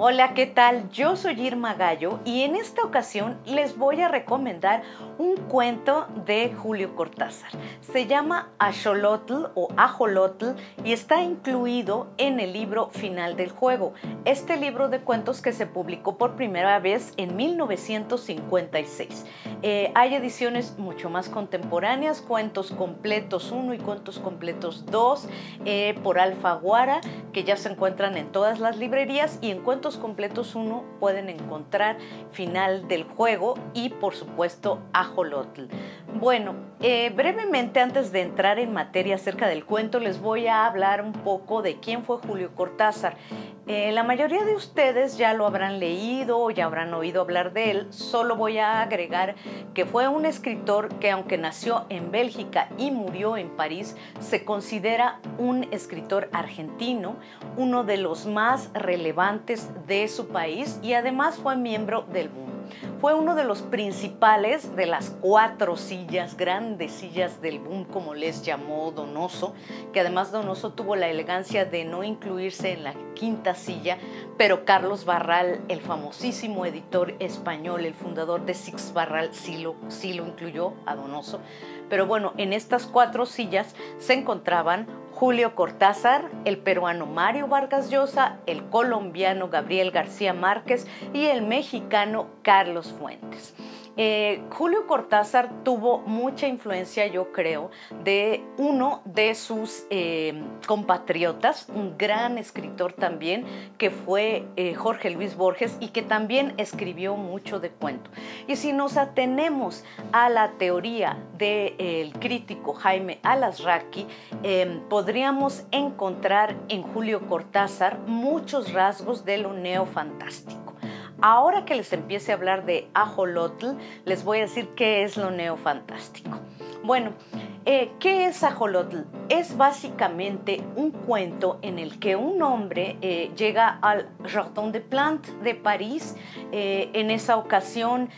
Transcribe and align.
Hola, 0.00 0.32
¿qué 0.32 0.46
tal? 0.46 0.88
Yo 0.90 1.16
soy 1.16 1.40
Irma 1.40 1.74
Gallo 1.74 2.20
y 2.24 2.42
en 2.42 2.54
esta 2.54 2.84
ocasión 2.84 3.36
les 3.44 3.76
voy 3.76 4.00
a 4.00 4.06
recomendar 4.06 4.84
un 5.18 5.34
cuento 5.34 6.06
de 6.24 6.54
Julio 6.54 6.94
Cortázar. 6.94 7.50
Se 7.80 8.06
llama 8.06 8.52
Axolotl 8.60 9.46
o 9.56 9.72
Ajolotl 9.76 10.50
y 10.84 10.92
está 10.92 11.20
incluido 11.20 12.06
en 12.16 12.38
el 12.38 12.52
libro 12.52 12.90
Final 12.90 13.34
del 13.34 13.50
Juego, 13.50 13.92
este 14.24 14.56
libro 14.56 14.88
de 14.88 15.00
cuentos 15.00 15.42
que 15.42 15.52
se 15.52 15.66
publicó 15.66 16.16
por 16.16 16.36
primera 16.36 16.78
vez 16.78 17.12
en 17.16 17.34
1956. 17.34 19.26
Eh, 19.62 19.90
hay 19.96 20.14
ediciones 20.14 20.78
mucho 20.78 21.10
más 21.10 21.28
contemporáneas, 21.28 22.20
cuentos 22.20 22.70
completos 22.70 23.50
1 23.50 23.74
y 23.74 23.78
cuentos 23.78 24.20
completos 24.20 24.86
2 24.86 25.28
eh, 25.64 25.98
por 26.04 26.20
Alfaguara, 26.20 27.00
que 27.32 27.42
ya 27.42 27.56
se 27.56 27.70
encuentran 27.70 28.16
en 28.16 28.30
todas 28.30 28.60
las 28.60 28.76
librerías 28.76 29.40
y 29.40 29.50
en 29.50 29.58
cuentos 29.58 29.87
completos 29.96 30.54
1 30.54 30.84
pueden 31.00 31.28
encontrar 31.28 31.96
final 32.32 32.88
del 32.88 33.04
juego 33.04 33.54
y 33.74 33.88
por 33.88 34.14
supuesto 34.14 34.80
ajolotl. 34.92 35.62
Bueno, 36.14 36.54
eh, 36.80 37.10
brevemente 37.14 37.80
antes 37.80 38.12
de 38.12 38.22
entrar 38.22 38.58
en 38.58 38.72
materia 38.72 39.16
acerca 39.16 39.48
del 39.48 39.64
cuento 39.64 40.00
les 40.00 40.20
voy 40.20 40.46
a 40.46 40.66
hablar 40.66 41.02
un 41.02 41.12
poco 41.12 41.62
de 41.62 41.80
quién 41.80 42.04
fue 42.04 42.18
Julio 42.18 42.54
Cortázar. 42.54 43.16
Eh, 43.66 43.92
la 43.92 44.02
mayoría 44.02 44.44
de 44.44 44.54
ustedes 44.54 45.18
ya 45.18 45.34
lo 45.34 45.46
habrán 45.46 45.78
leído 45.78 46.38
o 46.38 46.50
ya 46.50 46.64
habrán 46.64 46.94
oído 46.94 47.20
hablar 47.20 47.52
de 47.52 47.70
él, 47.70 47.86
solo 47.90 48.34
voy 48.34 48.56
a 48.56 48.80
agregar 48.80 49.34
que 49.74 49.84
fue 49.84 50.08
un 50.08 50.24
escritor 50.24 50.88
que 50.98 51.10
aunque 51.10 51.36
nació 51.36 51.84
en 51.90 52.10
Bélgica 52.10 52.70
y 52.78 52.90
murió 52.90 53.36
en 53.36 53.50
París, 53.50 53.94
se 54.20 54.42
considera 54.46 55.20
un 55.36 55.68
escritor 55.70 56.30
argentino, 56.32 57.16
uno 57.58 57.84
de 57.84 57.98
los 57.98 58.24
más 58.24 58.70
relevantes 58.72 59.68
de 59.86 60.08
su 60.08 60.28
país 60.28 60.78
y 60.82 60.94
además 60.94 61.36
fue 61.36 61.56
miembro 61.56 62.02
del 62.02 62.28
Boom. 62.28 62.48
Fue 63.00 63.14
uno 63.14 63.34
de 63.34 63.44
los 63.44 63.62
principales 63.62 64.74
de 64.74 64.86
las 64.86 65.10
cuatro 65.20 65.76
sillas, 65.76 66.36
grandes 66.36 66.92
sillas 66.92 67.40
del 67.40 67.60
boom, 67.60 67.84
como 67.84 68.14
les 68.14 68.42
llamó 68.42 68.90
Donoso, 68.90 69.54
que 69.92 70.00
además 70.00 70.32
Donoso 70.32 70.72
tuvo 70.72 70.96
la 70.96 71.08
elegancia 71.08 71.64
de 71.64 71.84
no 71.84 72.02
incluirse 72.02 72.72
en 72.72 72.84
la 72.84 72.94
quinta 73.14 73.54
silla, 73.54 73.98
pero 74.36 74.64
Carlos 74.64 75.04
Barral, 75.04 75.60
el 75.68 75.80
famosísimo 75.80 76.66
editor 76.66 77.14
español, 77.20 77.84
el 77.84 77.94
fundador 77.94 78.44
de 78.44 78.54
Six 78.54 78.92
Barral, 78.92 79.30
sí 79.32 79.58
lo, 79.58 79.76
sí 79.88 80.12
lo 80.12 80.26
incluyó 80.26 80.72
a 80.84 80.96
Donoso. 80.96 81.40
Pero 81.88 82.06
bueno, 82.06 82.32
en 82.36 82.52
estas 82.52 82.86
cuatro 82.86 83.26
sillas 83.26 83.74
se 83.98 84.14
encontraban 84.14 84.86
Julio 85.12 85.54
Cortázar, 85.56 86.30
el 86.44 86.58
peruano 86.58 87.06
Mario 87.06 87.48
Vargas 87.48 87.90
Llosa, 87.90 88.36
el 88.46 88.64
colombiano 88.66 89.48
Gabriel 89.48 89.90
García 89.90 90.32
Márquez 90.32 90.86
y 91.12 91.26
el 91.26 91.42
mexicano 91.42 92.28
Carlos 92.42 92.94
Fuentes. 92.96 93.54
Eh, 94.00 94.42
Julio 94.50 94.86
Cortázar 94.86 95.50
tuvo 95.64 95.98
mucha 95.98 96.46
influencia, 96.46 97.08
yo 97.08 97.32
creo, 97.32 97.72
de 98.04 98.44
uno 98.56 99.02
de 99.04 99.34
sus 99.34 99.86
eh, 99.90 100.40
compatriotas, 100.68 101.68
un 101.74 101.98
gran 101.98 102.38
escritor 102.38 102.92
también, 102.92 103.44
que 103.76 103.90
fue 103.90 104.44
eh, 104.54 104.74
Jorge 104.74 105.10
Luis 105.10 105.34
Borges 105.36 105.76
y 105.80 105.88
que 105.88 106.02
también 106.02 106.54
escribió 106.58 107.16
mucho 107.16 107.58
de 107.58 107.70
cuento. 107.70 108.08
Y 108.46 108.54
si 108.54 108.72
nos 108.72 108.96
atenemos 108.96 109.84
a 110.12 110.28
la 110.28 110.52
teoría 110.52 111.18
del 111.36 112.12
crítico 112.20 112.74
Jaime 112.74 113.18
Alasraqui, 113.24 114.06
podríamos 114.88 115.64
encontrar 115.72 116.54
en 116.68 116.82
Julio 116.82 117.26
Cortázar 117.26 117.98
muchos 118.06 118.72
rasgos 118.72 119.24
de 119.24 119.38
lo 119.38 119.54
neofantástico. 119.54 120.68
Ahora 121.20 121.64
que 121.64 121.74
les 121.74 121.92
empiece 121.92 122.30
a 122.30 122.36
hablar 122.36 122.64
de 122.64 122.86
ajolotl, 122.94 123.76
les 124.04 124.22
voy 124.22 124.38
a 124.38 124.42
decir 124.42 124.68
qué 124.76 125.02
es 125.02 125.16
lo 125.16 125.32
neofantástico. 125.32 126.38
Bueno, 126.88 127.12
eh, 127.66 127.90
¿Qué 128.00 128.24
es 128.24 128.42
Ajolotl? 128.42 129.00
Es 129.28 129.58
básicamente 129.58 130.62
un 130.74 130.90
cuento 130.90 131.58
en 131.60 131.78
el 131.78 131.98
que 131.98 132.16
un 132.16 132.40
hombre 132.40 132.96
eh, 133.02 133.30
llega 133.36 133.78
al 133.82 134.08
Jardin 134.24 134.72
de 134.72 134.80
Plantes 134.80 135.38
de 135.42 135.54
París. 135.54 136.16
Eh, 136.50 136.88
en 136.94 137.10
esa 137.10 137.36
ocasión, 137.36 138.08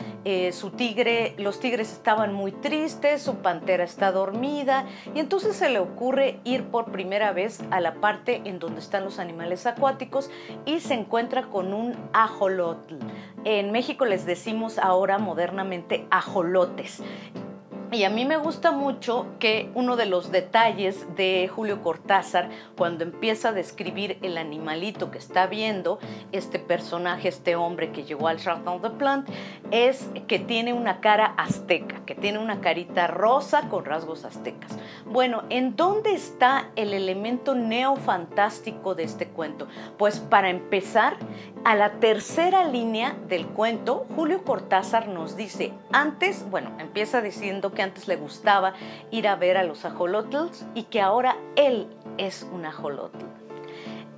su 0.53 0.69
tigre, 0.69 1.35
los 1.37 1.59
tigres 1.59 1.91
estaban 1.91 2.33
muy 2.33 2.53
tristes, 2.53 3.21
su 3.21 3.39
pantera 3.39 3.83
está 3.83 4.13
dormida, 4.13 4.85
y 5.13 5.19
entonces 5.19 5.57
se 5.57 5.69
le 5.69 5.79
ocurre 5.79 6.39
ir 6.45 6.63
por 6.63 6.93
primera 6.93 7.33
vez 7.33 7.59
a 7.71 7.81
la 7.81 7.95
parte 7.95 8.41
en 8.45 8.57
donde 8.57 8.79
están 8.79 9.03
los 9.03 9.19
animales 9.19 9.65
acuáticos 9.65 10.29
y 10.65 10.79
se 10.79 10.93
encuentra 10.93 11.49
con 11.49 11.73
un 11.73 11.97
ajolotl. 12.13 12.95
En 13.43 13.73
México 13.73 14.05
les 14.05 14.25
decimos 14.25 14.77
ahora 14.77 15.17
modernamente 15.17 16.07
ajolotes. 16.09 17.03
Y 17.93 18.05
a 18.05 18.09
mí 18.09 18.23
me 18.23 18.37
gusta 18.37 18.71
mucho 18.71 19.25
que 19.37 19.69
uno 19.75 19.97
de 19.97 20.05
los 20.05 20.31
detalles 20.31 21.13
de 21.17 21.49
Julio 21.53 21.81
Cortázar, 21.81 22.49
cuando 22.77 23.03
empieza 23.03 23.49
a 23.49 23.51
describir 23.51 24.17
el 24.21 24.37
animalito 24.37 25.11
que 25.11 25.17
está 25.17 25.45
viendo, 25.45 25.99
este 26.31 26.57
personaje, 26.57 27.27
este 27.27 27.57
hombre 27.57 27.91
que 27.91 28.05
llegó 28.05 28.29
al 28.29 28.39
Jardin 28.39 28.81
de 28.81 28.91
Plantes, 28.91 29.35
es 29.71 30.09
que 30.29 30.39
tiene 30.39 30.71
una 30.71 31.01
cara 31.01 31.33
azteca, 31.35 32.05
que 32.05 32.15
tiene 32.15 32.39
una 32.39 32.61
carita 32.61 33.07
rosa 33.07 33.67
con 33.67 33.83
rasgos 33.83 34.23
aztecas. 34.23 34.71
Bueno, 35.05 35.43
¿en 35.49 35.75
dónde 35.75 36.13
está 36.13 36.69
el 36.77 36.93
elemento 36.93 37.55
neofantástico 37.55 38.95
de 38.95 39.03
este 39.03 39.27
cuento? 39.27 39.67
Pues 39.97 40.21
para 40.21 40.49
empezar, 40.49 41.17
a 41.63 41.75
la 41.75 41.99
tercera 41.99 42.63
línea 42.63 43.15
del 43.27 43.45
cuento, 43.45 44.07
Julio 44.15 44.43
Cortázar 44.43 45.07
nos 45.07 45.35
dice, 45.35 45.73
antes, 45.91 46.49
bueno, 46.49 46.71
empieza 46.79 47.21
diciendo 47.21 47.71
que 47.71 47.80
antes 47.81 48.07
le 48.07 48.15
gustaba 48.15 48.73
ir 49.11 49.27
a 49.27 49.35
ver 49.35 49.57
a 49.57 49.63
los 49.63 49.85
ajolotls 49.85 50.65
y 50.73 50.83
que 50.83 51.01
ahora 51.01 51.35
él 51.55 51.87
es 52.17 52.47
un 52.51 52.65
ajolotl. 52.65 53.30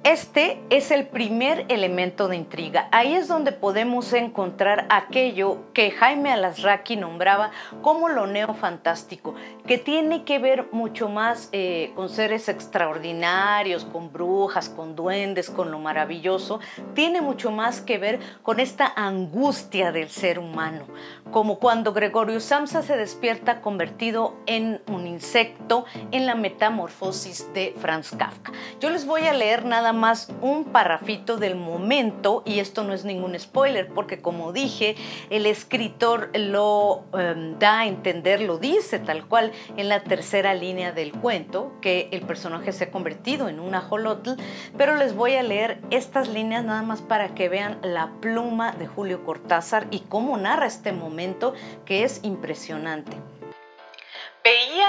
Este 0.03 0.59
es 0.69 0.91
el 0.91 1.08
primer 1.08 1.66
elemento 1.69 2.28
de 2.28 2.36
intriga. 2.36 2.90
Ahí 2.91 3.14
es 3.14 3.30
donde 3.30 3.53
podemos 3.53 4.12
encontrar 4.12 4.86
aquello 4.90 5.72
que 5.72 5.91
Jaime 5.91 6.30
Alasraqui 6.30 6.97
nombraba 6.97 7.52
como 7.81 8.09
lo 8.09 8.28
neofantástico, 8.28 9.34
que 9.66 9.78
tiene 9.78 10.25
que 10.25 10.40
ver 10.40 10.68
mucho 10.74 11.08
más 11.08 11.47
eh, 11.53 11.94
con 11.96 12.09
seres 12.09 12.50
extraordinarios, 12.50 13.86
con 13.86 14.12
brujas, 14.12 14.68
con 14.68 14.94
duendes, 14.94 15.50
con 15.50 15.72
lo 15.72 15.80
maravilloso. 15.80 16.59
Tiene 16.94 17.22
mucho 17.22 17.50
más 17.52 17.80
que 17.80 17.97
ver 17.97 18.20
con 18.41 18.59
esta 18.59 18.91
angustia 18.97 19.94
del 19.94 20.09
ser 20.09 20.38
humano, 20.38 20.84
como 21.31 21.59
cuando 21.59 21.94
Gregorio 21.94 22.41
Samsa 22.41 22.81
se 22.81 22.97
despierta 22.97 23.62
convertido 23.62 24.35
en 24.47 24.81
un 24.88 25.08
insecto 25.08 25.85
en 26.12 26.25
la 26.25 26.35
metamorfosis 26.35 27.53
de 27.53 27.74
Franz 27.80 28.12
Kafka. 28.12 28.52
Yo 28.81 28.90
les 28.90 29.06
voy 29.06 29.28
a 29.28 29.34
leer 29.34 29.64
nada 29.64 29.93
más 29.94 30.30
un 30.42 30.66
parrafito 30.66 31.38
del 31.38 31.56
momento 31.56 32.44
y 32.46 32.59
esto 32.59 32.84
no 32.84 32.94
es 32.94 33.06
ningún 33.06 33.38
spoiler 33.40 33.88
porque 33.88 34.22
como 34.22 34.52
dije, 34.52 34.96
el 35.30 35.46
escritor 35.46 36.30
lo 36.38 37.04
em, 37.14 37.58
da 37.59 37.80
a 37.80 37.88
entender, 37.88 38.42
lo 38.42 38.58
dice 38.58 39.00
tal 39.00 39.26
cual 39.28 39.52
en 39.78 39.90
la 39.90 40.03
tercera 40.03 40.53
línea 40.53 40.91
del 40.91 41.12
cuento, 41.12 41.73
que 41.82 42.09
el 42.12 42.22
personaje 42.22 42.72
se 42.72 42.85
ha 42.85 42.91
convertido 42.91 43.47
en 43.50 43.59
un 43.59 43.76
ajolotl, 43.76 44.32
pero 44.78 44.96
les 44.96 45.16
voy 45.16 45.35
a 45.35 45.44
leer 45.44 45.79
estas 45.91 46.28
líneas 46.28 46.64
nada 46.64 46.82
más 46.82 47.02
para 47.02 47.35
que 47.35 47.50
vean 47.50 47.79
la 47.84 48.12
pluma 48.22 48.72
de 48.73 48.88
Julio 48.88 49.23
Cortázar 49.23 49.88
y 49.91 50.00
cómo 50.02 50.38
narra 50.38 50.66
este 50.66 50.91
momento 50.91 51.53
que 51.85 52.03
es 52.03 52.20
impresionante. 52.23 53.17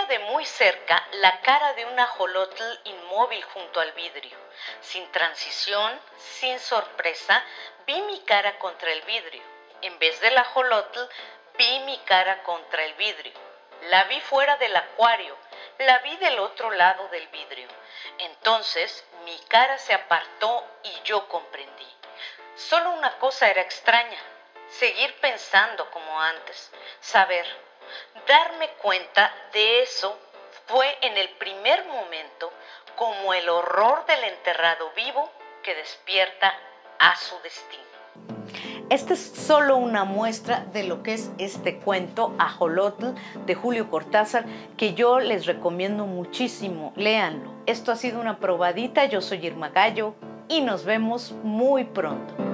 De 0.08 0.18
muy 0.18 0.44
cerca 0.44 1.02
la 1.12 1.40
cara 1.40 1.72
de 1.72 1.86
un 1.86 1.98
ajolotl 1.98 2.62
inmóvil 2.84 3.42
junto 3.44 3.80
al 3.80 3.92
vidrio. 3.92 4.36
Sin 4.82 5.10
transición, 5.12 5.98
sin 6.18 6.60
sorpresa, 6.60 7.42
vi 7.86 8.02
mi 8.02 8.20
cara 8.20 8.58
contra 8.58 8.92
el 8.92 9.00
vidrio. 9.02 9.42
En 9.80 9.98
vez 9.98 10.20
del 10.20 10.36
ajolotl, 10.36 11.00
vi 11.56 11.78
mi 11.80 11.96
cara 12.00 12.42
contra 12.42 12.84
el 12.84 12.92
vidrio. 12.94 13.32
La 13.88 14.04
vi 14.04 14.20
fuera 14.20 14.58
del 14.58 14.76
acuario, 14.76 15.38
la 15.78 15.98
vi 16.00 16.14
del 16.18 16.38
otro 16.38 16.70
lado 16.70 17.08
del 17.08 17.26
vidrio. 17.28 17.68
Entonces 18.18 19.06
mi 19.24 19.38
cara 19.48 19.78
se 19.78 19.94
apartó 19.94 20.66
y 20.82 20.92
yo 21.04 21.26
comprendí. 21.28 21.88
Solo 22.56 22.90
una 22.90 23.18
cosa 23.18 23.48
era 23.48 23.62
extraña, 23.62 24.18
seguir 24.68 25.18
pensando 25.20 25.90
como 25.90 26.20
antes, 26.20 26.70
saber 27.00 27.46
darme 28.26 28.68
cuenta 28.82 29.32
de 29.52 29.82
eso 29.82 30.18
fue 30.66 30.86
en 31.02 31.16
el 31.16 31.28
primer 31.30 31.84
momento 31.86 32.50
como 32.96 33.34
el 33.34 33.48
horror 33.48 34.06
del 34.06 34.24
enterrado 34.24 34.90
vivo 34.96 35.30
que 35.62 35.74
despierta 35.74 36.54
a 36.98 37.16
su 37.16 37.34
destino. 37.42 37.84
Esta 38.90 39.14
es 39.14 39.20
solo 39.20 39.76
una 39.76 40.04
muestra 40.04 40.66
de 40.72 40.84
lo 40.84 41.02
que 41.02 41.14
es 41.14 41.30
este 41.38 41.78
cuento 41.78 42.34
Ajolotl 42.38 43.14
de 43.46 43.54
Julio 43.54 43.90
Cortázar 43.90 44.44
que 44.76 44.94
yo 44.94 45.20
les 45.20 45.46
recomiendo 45.46 46.06
muchísimo. 46.06 46.92
Léanlo. 46.94 47.54
Esto 47.66 47.92
ha 47.92 47.96
sido 47.96 48.20
una 48.20 48.38
probadita. 48.38 49.06
Yo 49.06 49.22
soy 49.22 49.44
Irma 49.46 49.70
Gallo 49.70 50.14
y 50.48 50.60
nos 50.60 50.84
vemos 50.84 51.32
muy 51.42 51.84
pronto. 51.84 52.53